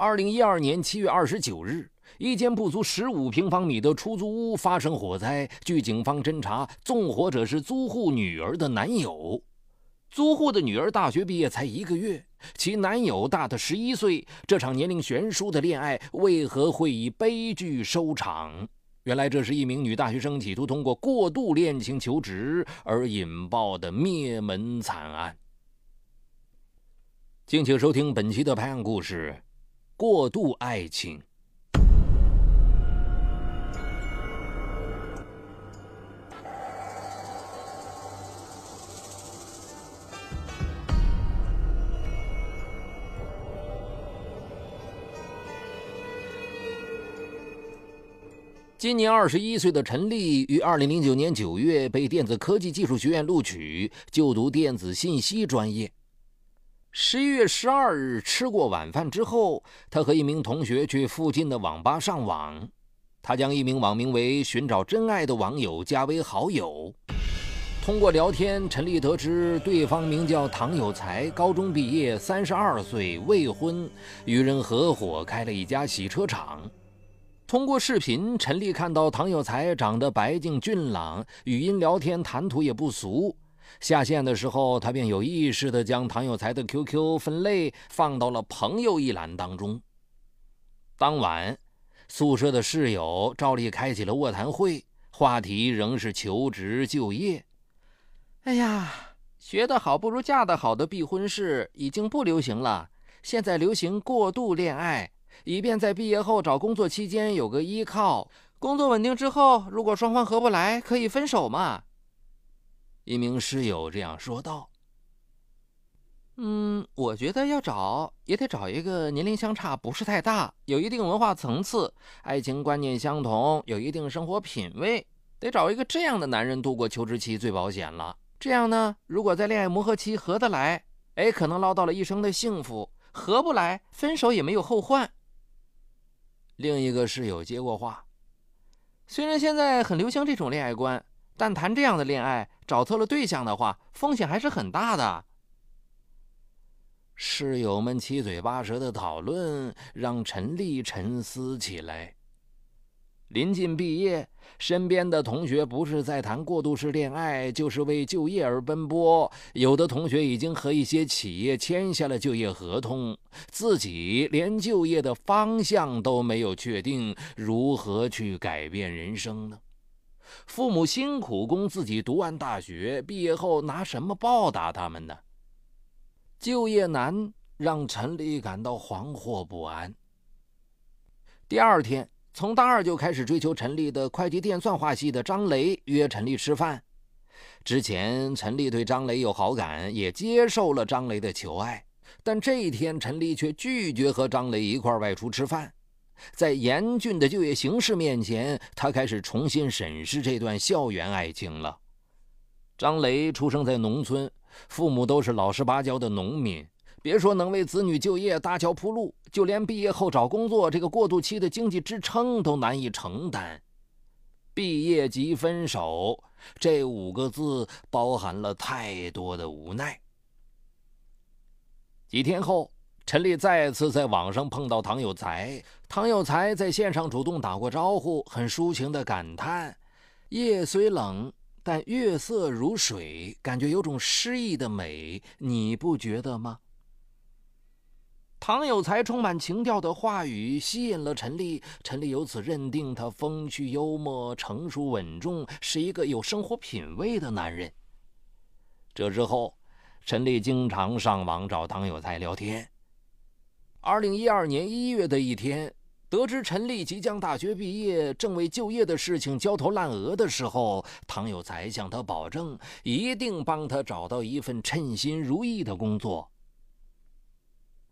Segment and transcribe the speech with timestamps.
[0.00, 1.86] 二零一二年七月二十九日，
[2.16, 5.46] 一间不足十五平方米的出租屋发生火灾。
[5.62, 9.38] 据警方侦查，纵火者是租户女儿的男友。
[10.08, 12.24] 租户的女儿大学毕业才一个月，
[12.56, 14.26] 其男友大她十一岁。
[14.46, 18.66] 这场年龄悬殊的恋爱为何会以悲剧收场？
[19.02, 25.36] 原来，这是一名女大学生企图通过过度恋情求职而引爆的灭门惨案。
[27.44, 29.36] 敬请收听本期的拍案故事。
[30.00, 31.20] 过度爱情。
[48.78, 55.92] 今年二十一岁的陈丽，于二零零九年九月被电子科技技术学院录取，就读电子信息专业。
[56.92, 62.68] 十一月十二日吃过晚饭之后，他和一名同学去附近的网吧上网。
[63.22, 66.92] 他将一名网名为“寻找真爱”的网友加为好友。
[67.80, 73.88] 通过聊天，陈丽得知对方名叫唐有才，高中毕业，三十二岁，未婚，
[74.24, 76.68] 与人合伙开了一家洗车厂。
[77.46, 83.36] 通过视频，陈丽看到唐有才长得白净俊朗，语音聊天谈吐也不俗。
[83.78, 89.80] 下线的时候，他便有意识地将唐有才的 QQ 分类放到了朋友一栏当中。
[90.98, 91.56] 当晚，
[92.08, 97.44] 宿舍的室友照例开启了卧谈会，话题仍是求职就业。
[98.44, 98.92] 哎呀，
[99.38, 102.90] 学得好不如嫁得好的避婚式已经不流行了，
[103.22, 105.10] 现在流行过度恋爱，
[105.44, 108.30] 以便在毕业后找工作期间有个依靠。
[108.58, 111.82] 工作稳定之后，如果双方合不来，可以分手嘛。
[113.04, 114.70] 一名室友这样说道
[116.36, 125.06] ：“嗯，我觉得要找也得找一个年龄相差不是太大，有一定文化层次，爱情观念相同，有一定生活品味，
[125.38, 128.16] 得找一个这样的男人度过求职期最保险了。
[128.38, 130.84] 这样呢，如果在恋爱磨合期合得来，
[131.16, 135.10] 哎，可能捞到了一生的幸福；合不来，分手也没有后患。”
[136.56, 138.04] 另一个室友接过话
[139.08, 141.04] ：“虽然现在很流行这种恋爱观。”
[141.40, 145.24] 但谈这样的恋爱，找错了对象的话，风险还是很大的。
[147.14, 152.14] 室友们七嘴八舌的讨论，让陈丽沉思起来。
[153.28, 159.32] 临近毕业，身边的同学不是在谈过渡式恋爱，就是为就业而奔波。
[159.54, 163.16] 有的同学已经和一些企业签下了就业合同，
[163.48, 169.58] 自己连就业的方向都没有确定，如何去改变人生呢？
[170.46, 175.16] 父母辛苦供自己读完大学，毕业后拿什么报答他们呢？
[176.38, 179.94] 就业难让陈丽感到惶惑不安。
[181.48, 186.82] 第二天，从大二就开始追求陈丽的会计电算化系的张雷约陈丽吃饭。
[187.64, 191.84] 之前，陈丽对张雷有好感，也接受了张雷的求爱，
[192.22, 195.72] 但这一天，陈丽却拒绝和张雷一块外出吃饭。
[196.32, 201.78] 在严峻的就业形势面前，他开始重新审视这段校园爱情了。
[202.76, 204.30] 张雷出生在农村，
[204.68, 206.66] 父母都是老实巴交的农民，
[207.02, 213.60] 别说能为子女就业搭桥铺路，就连毕业后找工作这个过渡期的经济支撑都难以承担。
[214.54, 216.22] 毕业即分手，
[216.58, 220.00] 这五个字包含了太多的无奈。
[222.08, 222.70] 几天后。
[223.10, 229.76] 陈丽再次在网上碰到唐有才，唐有才在线上主动打过招呼，很抒情的感叹
[230.30, 236.60] ：“夜虽冷，但月色如水，感觉有种诗意的美，你不觉得吗？”
[238.38, 247.72] 唐有才充满情调的话语吸引了陈丽，陈丽由此认定他风趣幽默、成熟稳重，是一个有生活品味的男人。
[248.94, 249.52] 这之后，
[250.06, 252.69] 陈丽经常上网找唐有才聊天。
[253.82, 255.72] 二零一二年一月的一天，
[256.10, 266.30] 得知陈丽即将大学毕业，正为就业的事情焦头烂额的时候，唐有才向他保证，一定帮他找到一份称心如意的工作。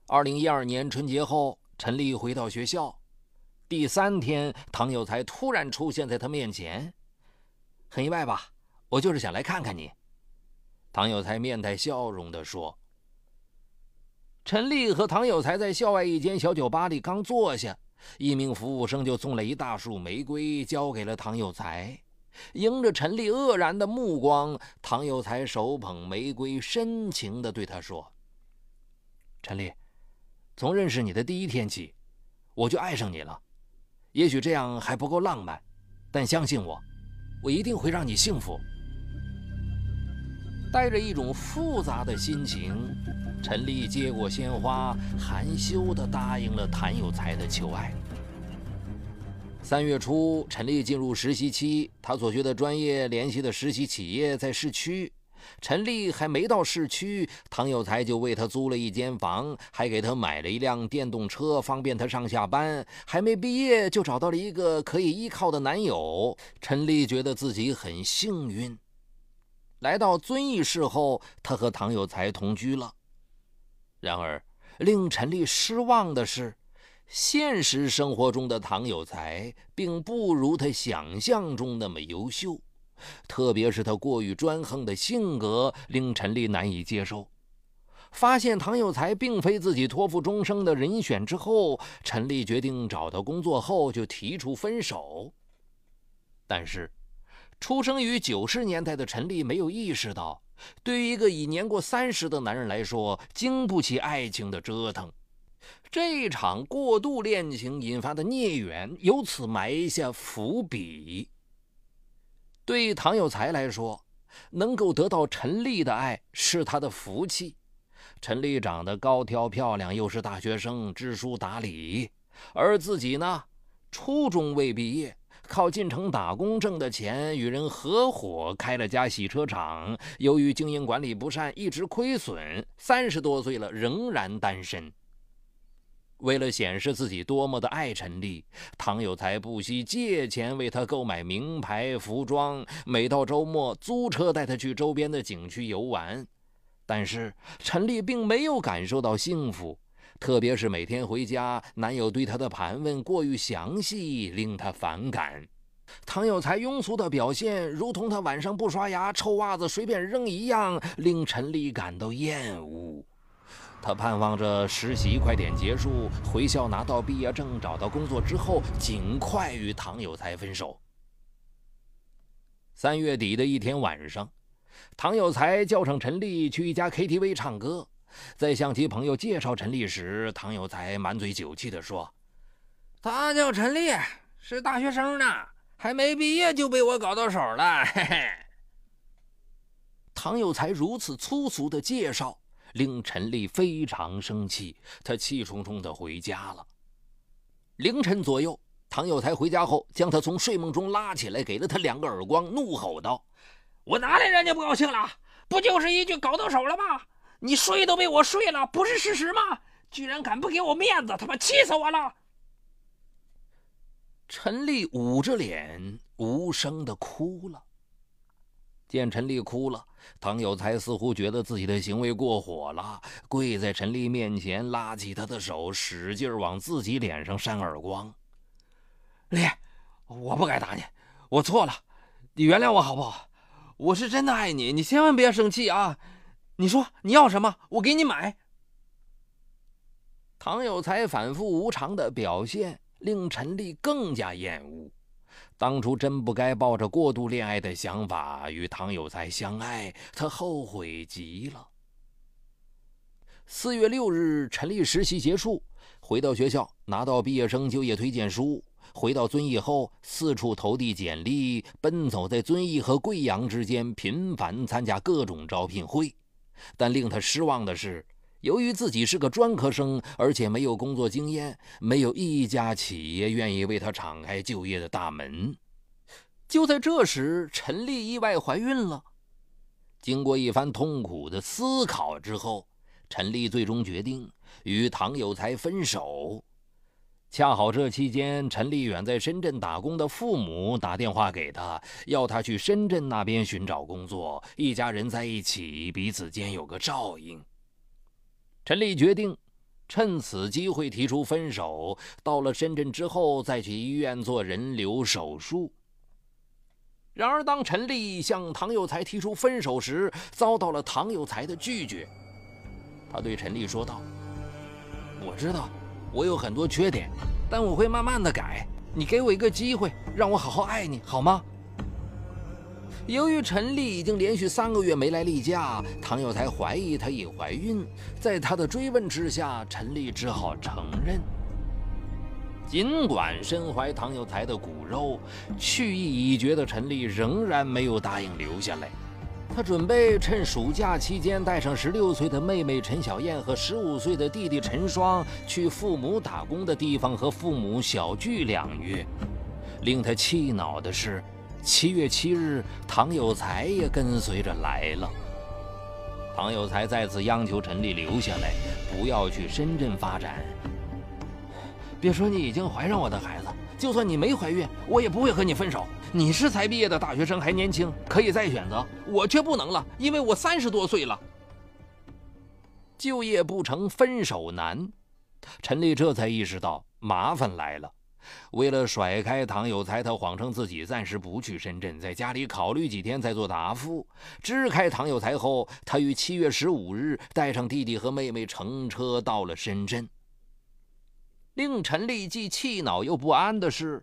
[0.08, 2.94] 二零一二年春节后，陈丽回到学校，
[3.66, 6.92] 第三天，唐有才突然出现在他面前，
[7.88, 8.52] 很意外吧？
[8.90, 9.90] 我就是想来看看你。
[10.92, 12.77] 唐有才面带笑容地说。
[14.48, 17.76] 陈丽和唐有才在校外一间小酒吧里刚坐下，
[18.16, 21.94] 一名服务生就送来一大束玫瑰，交给了唐有才。
[22.54, 28.10] 迎着陈丽愕然的目光，唐有才手捧玫瑰，深情地对他说
[29.44, 29.70] ：“陈丽，
[30.56, 31.92] 从认识你的第一天起，
[32.54, 33.38] 我就爱上你了。
[34.12, 35.60] 也许这样还不够浪漫，
[36.10, 36.80] 但相信我，
[37.42, 38.58] 我一定会让你幸福。”
[40.72, 42.74] 带着一种复杂的心情，
[43.42, 47.92] 陈丽接过鲜花，含羞地答应了谭有才的求爱。
[49.62, 55.12] 三月初，陈丽进入实习期，她所学的专业联系的实习企业在市区。
[55.60, 62.84] 陈丽还没到市区，唐有才就为她租了一间房，还给她买了一辆电动车，方便她上下班。
[63.06, 66.36] 还没毕业，就找到了一个可以依靠的男友。
[66.60, 68.76] 陈丽觉得自己很幸运。
[69.80, 72.92] 来到遵义市后，她和唐有才同居了。
[74.00, 74.42] 然而，
[74.78, 76.54] 令陈丽失望的是，
[77.06, 82.60] 现实生活中的唐有才并不如她想象中那么优秀，
[83.26, 87.28] 特别是他过于专横的性格令陈丽难以接受。
[88.12, 95.32] 发现唐有才并非自己托付终生的人选之后，陈丽决定找到工作后就提出分手。
[96.46, 96.90] 但是，
[97.60, 100.40] 出生于九十年代的陈丽没有意识到，
[100.82, 105.12] 对于一个已年过三十的男人来说，经不起爱情的折腾。
[105.90, 111.30] 这场过度恋情引发的孽缘由此埋下伏笔。
[112.64, 114.04] 对唐有才来说，
[114.50, 117.56] 能够得到陈丽的爱是他的福气。
[118.20, 122.10] 陈丽长得高挑漂亮，又是大学生，知书达理，
[122.52, 123.44] 而自己呢，
[123.90, 125.16] 初中未毕业。
[125.48, 129.96] 靠进城打工挣的钱，与人合伙开了家洗车厂。
[130.18, 132.64] 由于经营管理不善，一直亏损。
[132.76, 134.92] 三十多岁了，仍然单身。
[136.18, 138.44] 为了显示自己多么的爱陈丽，
[138.76, 146.26] 唐有才不惜借钱为她购买名牌服装，每到周末租车带她去周边的景区游玩。
[146.84, 149.78] 但是陈丽并没有感受到幸福。
[150.20, 155.46] 特别是每天回家，男友对她的盘问过于详细，令她反感。
[156.04, 163.02] 唐有才庸俗的表现，如同他晚上不刷牙、臭袜子随便扔一样，令陈丽感到厌恶。
[163.80, 170.78] 她盼望着实习快点结束，回校拿到毕业证，找到工作之后，尽快与唐有才分手。
[172.74, 174.28] 三月底的一天晚上，
[174.96, 177.88] 唐有才叫上陈丽去一家 KTV 唱歌。
[178.36, 182.12] 在向其朋友介绍陈丽时，唐有才满嘴酒气地说
[183.02, 183.92] ：“他叫陈丽，
[184.38, 185.24] 是大学生呢，
[185.76, 188.28] 还没毕业就被我搞到手了。”嘿嘿。
[190.14, 192.36] 唐有才如此粗俗的介绍，
[192.72, 196.66] 令陈丽非常生气，他气冲冲地回家了。
[197.76, 198.58] 凌晨左右，
[198.90, 203.24] 唐有才回家后，将他从睡梦中拉起来，给了他两个耳光，怒吼道
[203.84, 205.08] ：“我哪里让你不高兴了？
[205.46, 207.00] 不就是一句搞到手了吗？”
[207.40, 209.60] 你睡都被我睡了，不是事实吗？
[209.90, 212.14] 居然敢不给我面子，他妈气死我了！
[214.28, 217.62] 陈丽捂着脸，无声的哭了。
[218.86, 219.86] 见陈丽哭了，
[220.20, 228.14] 唐有才似乎觉得自己的行为过火了，跪在陈丽面前，拉起她的手，使劲往自己脸上扇耳光。
[229.30, 229.46] 丽，
[230.06, 230.82] 我不该打你，
[231.28, 231.72] 我错了，
[232.34, 233.28] 你原谅我好不好？
[233.76, 235.98] 我是真的爱你，你千万不要生气啊！
[236.60, 238.36] 你说你要什么，我给你买。
[240.40, 244.90] 唐有才反复无常的表现令陈丽更加厌恶。
[245.56, 251.64] 当初真不该抱着过度恋爱的想法与唐有才相爱，他后悔极了。
[253.46, 255.62] 四月六日，陈丽实习结束，
[256.00, 258.64] 回到学校，拿到毕业生就业推荐书。
[258.92, 266.12] 回到遵义后，四处投递简历，奔走在遵义和贵阳之间，频繁参加各种招聘会。
[266.76, 268.04] 但令他失望的是，
[268.40, 275.56] 由于自己是个专科生，而且没有工作经验，没有一家企业愿意为他敞开就业的大门。
[276.48, 279.02] 就在这时，陈丽意外怀孕了。
[280.00, 282.66] 经过一番痛苦的思考之后，
[283.10, 284.30] 陈丽最终决定
[284.62, 286.44] 与唐有才分手。
[287.30, 294.42] 恰好这期间，陈丽远在深圳打工的父母打电话给他，要他去深圳那边寻找工作。
[294.56, 297.40] 一家人在一起，彼此间有个照应。
[298.64, 299.36] 陈丽决定
[299.88, 301.96] 趁此机会提出分手。
[302.22, 305.70] 到了深圳之后，再去医院做人流手术。
[307.12, 312.08] 然而，当陈丽向唐有才提出分手时，遭到了唐有才的拒绝。
[313.12, 314.00] 他对陈丽说道
[315.24, 315.68] ：“我知道。”
[316.12, 317.10] 我有很多缺点，
[317.50, 318.66] 但我会慢慢的改。
[318.94, 321.42] 你给我一个机会，让我好好爱你，好吗？
[323.06, 327.86] 由于陈丽已经连续三个月没来例假，唐有才怀疑她已怀孕。
[328.20, 331.20] 在他的追问之下，陈丽只好承认。
[332.66, 335.18] 尽管身怀唐有才的骨肉，
[335.56, 338.90] 去意已决的陈丽仍然没有答应留下来。
[339.54, 349.04] 他准备趁暑假期间带上十六岁的妹妹陈小燕和十五岁的弟弟陈双去父母打工的地方和父母小聚两月。
[349.82, 351.22] 令他气恼的是，
[351.62, 355.10] 七月七日，唐有才也跟随着来了。
[356.36, 358.52] 唐有才再次央求陈丽留下来，
[358.92, 360.44] 不要去深圳发展。
[362.00, 363.46] 别说你已经怀上我的孩子，
[363.78, 365.86] 就算你没怀孕，我也不会和你分手。
[366.12, 371.18] 你是才毕业的大学生，还年轻，可以再选择，我却不能了，因为我三十多岁了。
[372.98, 374.90] 就业不成，分手难。
[375.62, 377.88] 陈丽这才意识到麻烦来了。
[378.50, 384.04] 为了甩开唐有才，他谎称自己暂时不去深圳，在家里考虑几天再做答复。
[384.42, 390.06] 支开唐有才后，他于七月十五日带上弟弟和妹妹乘车到了深圳。
[391.58, 394.00] 令陈立既气恼又不安的是，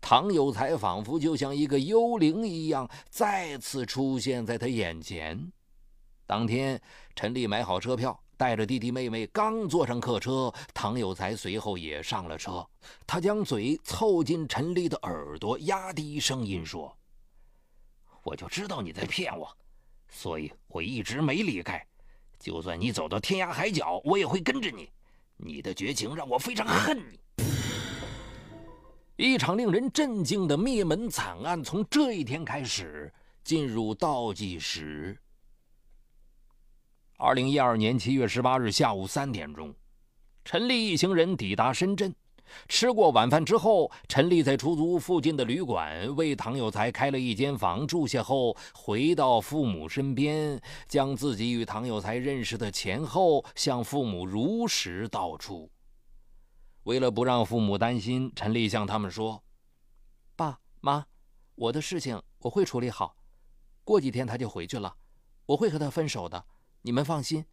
[0.00, 5.50] 唐有才仿佛就像一个幽灵一样，再次出现在他眼前。
[6.24, 6.80] 当天，
[7.16, 12.64] 陈立买好车票，带着弟弟妹妹刚坐上客车，唐有才随后也上了车。
[13.04, 16.96] 他将嘴凑近陈立的耳朵，压低声音说
[18.22, 19.52] ：“我就知道你在骗我，
[20.08, 21.84] 所以我一直没离开。
[22.38, 24.88] 就算你走到天涯海角，我也会跟着你。”
[25.46, 27.20] 你的绝情让我非常恨你。
[29.16, 33.12] 一场令人震惊的灭门惨案从这一天开始
[33.44, 35.16] 进入倒计时。
[37.18, 39.72] 二零一二年七月十八日下午三点钟，
[40.46, 42.12] 陈丽一行人抵达深圳。
[42.68, 55.70] 吃过晚饭之后，陈丽在出租屋附近的旅馆为唐有才开了一间房住下后，回到父母身边，将自己与唐有才认识的前后向父母如实道出。
[56.84, 59.42] 为了不让父母担心，陈丽向他们说
[60.36, 61.06] ：“爸妈，
[61.54, 63.16] 我的事情我会处理好，
[63.84, 64.94] 过几天他就回去了，
[65.46, 66.44] 我会和他分手的，
[66.82, 67.46] 你们放心。”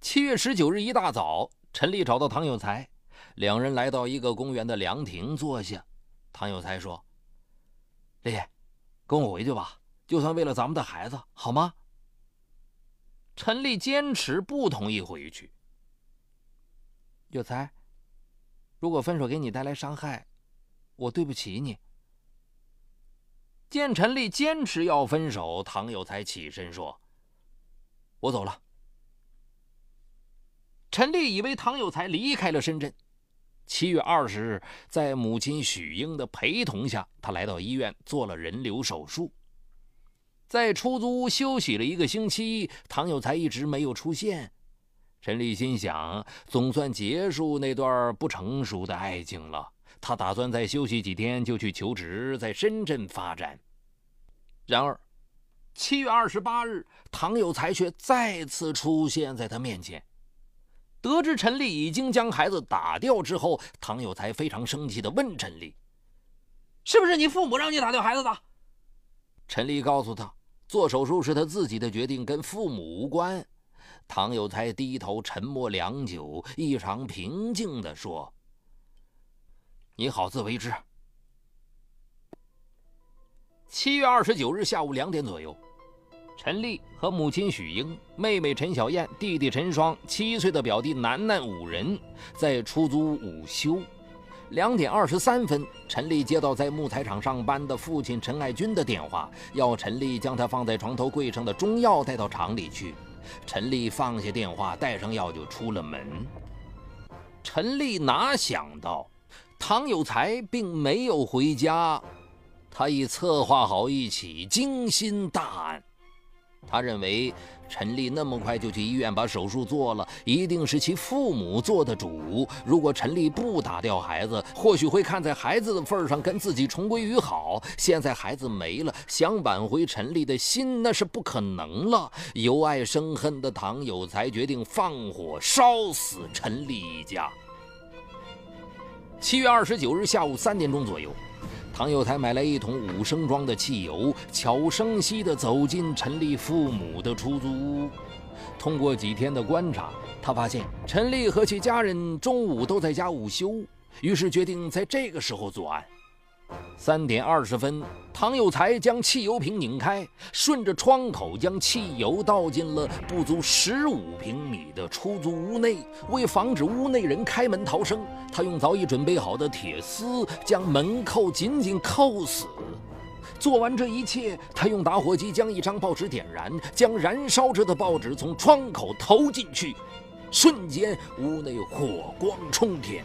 [0.00, 2.88] 七月十九日一大早，陈丽找到唐有才。
[3.34, 5.84] 两人来到一个公园的凉亭坐下，
[6.32, 7.04] 唐有才说
[8.22, 8.38] ：“丽，
[9.06, 11.74] 跟我回去吧，就算为了咱们的孩子，好吗？”
[13.36, 15.52] 陈丽坚持不同意回去。
[17.28, 17.72] 有才，
[18.78, 20.26] 如果分手给你带来伤害，
[20.96, 21.78] 我对不起你。
[23.70, 27.00] 见陈丽坚持要分手，唐有才起身说
[28.18, 28.62] ：“我走了。”
[30.90, 32.92] 陈丽以为唐有才离开了深圳。
[33.68, 39.30] 七月二十日，在母亲许英的陪同下，他来到医院做了人流手术。
[40.48, 44.50] 在出租屋休息了一个星期，唐有才一直没有出现。
[45.20, 49.68] 陈丽心想，总算结束那段不成熟的爱情了。
[50.00, 53.58] 他打算再休息几天就去求职，在深圳发展。
[54.64, 54.98] 然而，
[55.74, 60.02] 七月二十八日，唐有才却再次出现在他面前。
[61.00, 65.76] 得知陈丽已经将孩子打掉之后，唐有才非常生气地问陈丽
[66.84, 68.38] ：“是不是你父母让你打掉孩子的？”
[69.46, 70.34] 陈丽告诉他
[70.66, 73.46] ：“做手术是他自己的决定，跟父母无关。”
[74.08, 78.32] 唐有才低头沉默良久，异常平静地说
[79.96, 80.74] ：“你好自为之。”
[83.68, 85.56] 七月二十九日下午两点左右。
[86.38, 91.98] 陈丽和母亲许英、妹妹陈小燕、弟弟陈双、七岁的表弟楠楠五人
[92.36, 93.80] 在出租屋午休。
[94.50, 102.94] 两点二十三分，陈丽接到在木材厂上班的父亲陈爱军的电话，要陈丽将他放在床头柜上的中药带到厂里去。
[103.44, 106.00] 陈丽放下电话，带上药就出了门。
[107.42, 109.10] 陈丽哪想到，
[109.58, 112.00] 唐有才并没有回家，
[112.70, 115.82] 他已策划好一起惊心大案。
[116.70, 117.32] 他认为
[117.68, 122.48] 陈丽那么快就去医院把手术做了，一定是其父母做的主。
[122.64, 127.62] 如果陈丽不打掉孩子，或许会看在孩子的份上跟自己重归于好。
[127.76, 132.10] 现在孩子没了，想挽回陈丽的心那是不可能了。
[132.34, 137.30] 由爱生恨的唐有才决定放火烧死陈丽一家。
[139.20, 141.10] 七月二十九日下午三点钟左右。
[141.72, 147.88] 唐有才买来一桶五升装的汽油，悄无声息地走进陈丽父母的出租屋。
[148.58, 149.90] 通过几天的观察，
[150.20, 153.62] 他发现陈丽和其家人中午都在家午休，
[154.00, 155.84] 于是决定在这个时候作案。
[156.76, 165.78] 三点二十分，唐有才将汽油瓶拧开，顺着窗口将汽油倒进了不足十五平米的出租屋内。
[166.08, 168.00] 为防止屋内人开门逃生，
[168.32, 172.46] 他用早已准备好的铁丝将门扣紧紧扣死。
[173.38, 179.74] 做完这一切，他用打火机将一张报纸点燃，将燃烧着的报纸从窗口投进去，
[180.30, 183.04] 瞬间屋内火光冲天。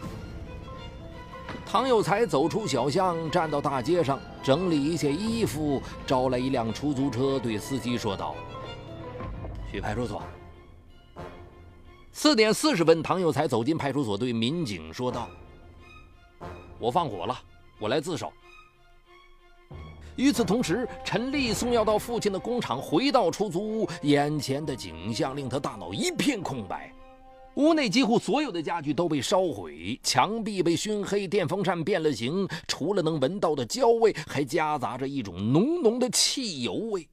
[1.65, 8.35] 唐有才走出小巷，站到大街上，整理一些衣服，招来一辆出租车，对司机说道
[9.71, 10.21] ：“去派出所。”
[12.11, 15.27] 四点四十分，唐有才走进派出所，对民警说道
[16.77, 17.35] ：“我放火了，
[17.79, 18.31] 我来自首。”
[20.15, 26.93] 与此同时，陈丽送药到父亲的工厂，回到出租屋，眼前的景象令他大脑一片空白。
[27.55, 32.47] 屋内几乎所有的家具都被烧毁，墙壁被熏黑，电风扇变了形。
[32.67, 37.07] 除了能闻到的焦味，还夹杂着一种浓浓的汽油味。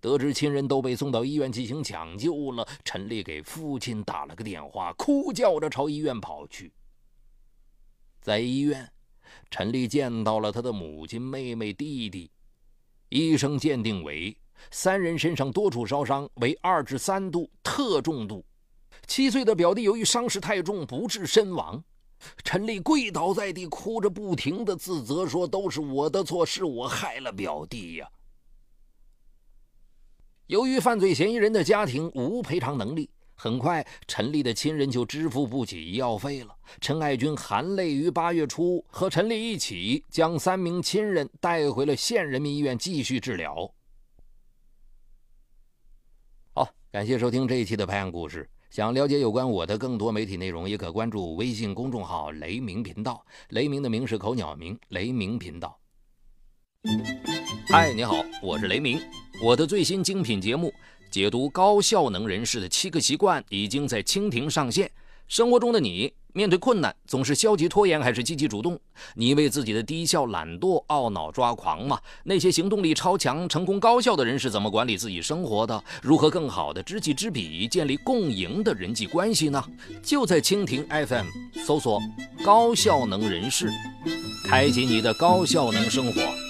[0.00, 6.72] 得知亲人都被送到医院进行抢救了，陈丽给父亲打了个电话，哭叫着朝医院跑去。
[8.20, 8.90] 在医院，
[9.50, 12.30] 陈丽见到了他的母亲、妹妹、弟弟。
[13.08, 14.36] 医生鉴定为
[14.70, 18.44] 三人身上多处烧伤，为二至三度特重度。
[19.08, 21.82] 七岁的表弟由于伤势太重，不治身亡。
[22.44, 28.08] 陈丽跪倒在地，哭着不停的自责说：“都是我的错，是我害了表弟呀。”
[30.46, 36.54] 由于犯罪嫌疑人的家庭无赔偿能力，很快陈丽的亲人就支付不起医药费了。
[36.80, 43.72] 陈爱军含泪于八月初和陈丽一起将三名亲人带回了县人民医院继续治疗。
[46.52, 48.48] 好，感谢收听这一期的拍案故事。
[48.70, 53.24] 想了解有关我的更多媒体内容，也可关注微信公众号“雷鸣频道”。
[53.48, 55.78] 雷鸣的鸣是口鸟鸣，雷鸣频道。
[57.70, 59.00] 嗨，你好，我是雷鸣。
[59.42, 60.70] 我的最新精品节目
[61.10, 64.90] 解读高效能人士的七个习惯，已经在蜻蜓上线。
[65.28, 66.12] 生活中的你。
[66.34, 68.78] 面对困难，总是消极拖延还是积极主动？
[69.14, 71.98] 你为自己的低效懒惰懊恼抓狂吗？
[72.24, 75.82] 那些行动力超强、成功高效的人是怎么管理自己生活的？
[76.02, 79.64] 如何更好的知己知彼，建立共赢的人际关系呢？
[80.02, 81.26] 就在蜻蜓 FM
[81.64, 82.00] 搜索
[82.44, 83.70] “高效能人士”，
[84.44, 86.47] 开启你的高效能生活。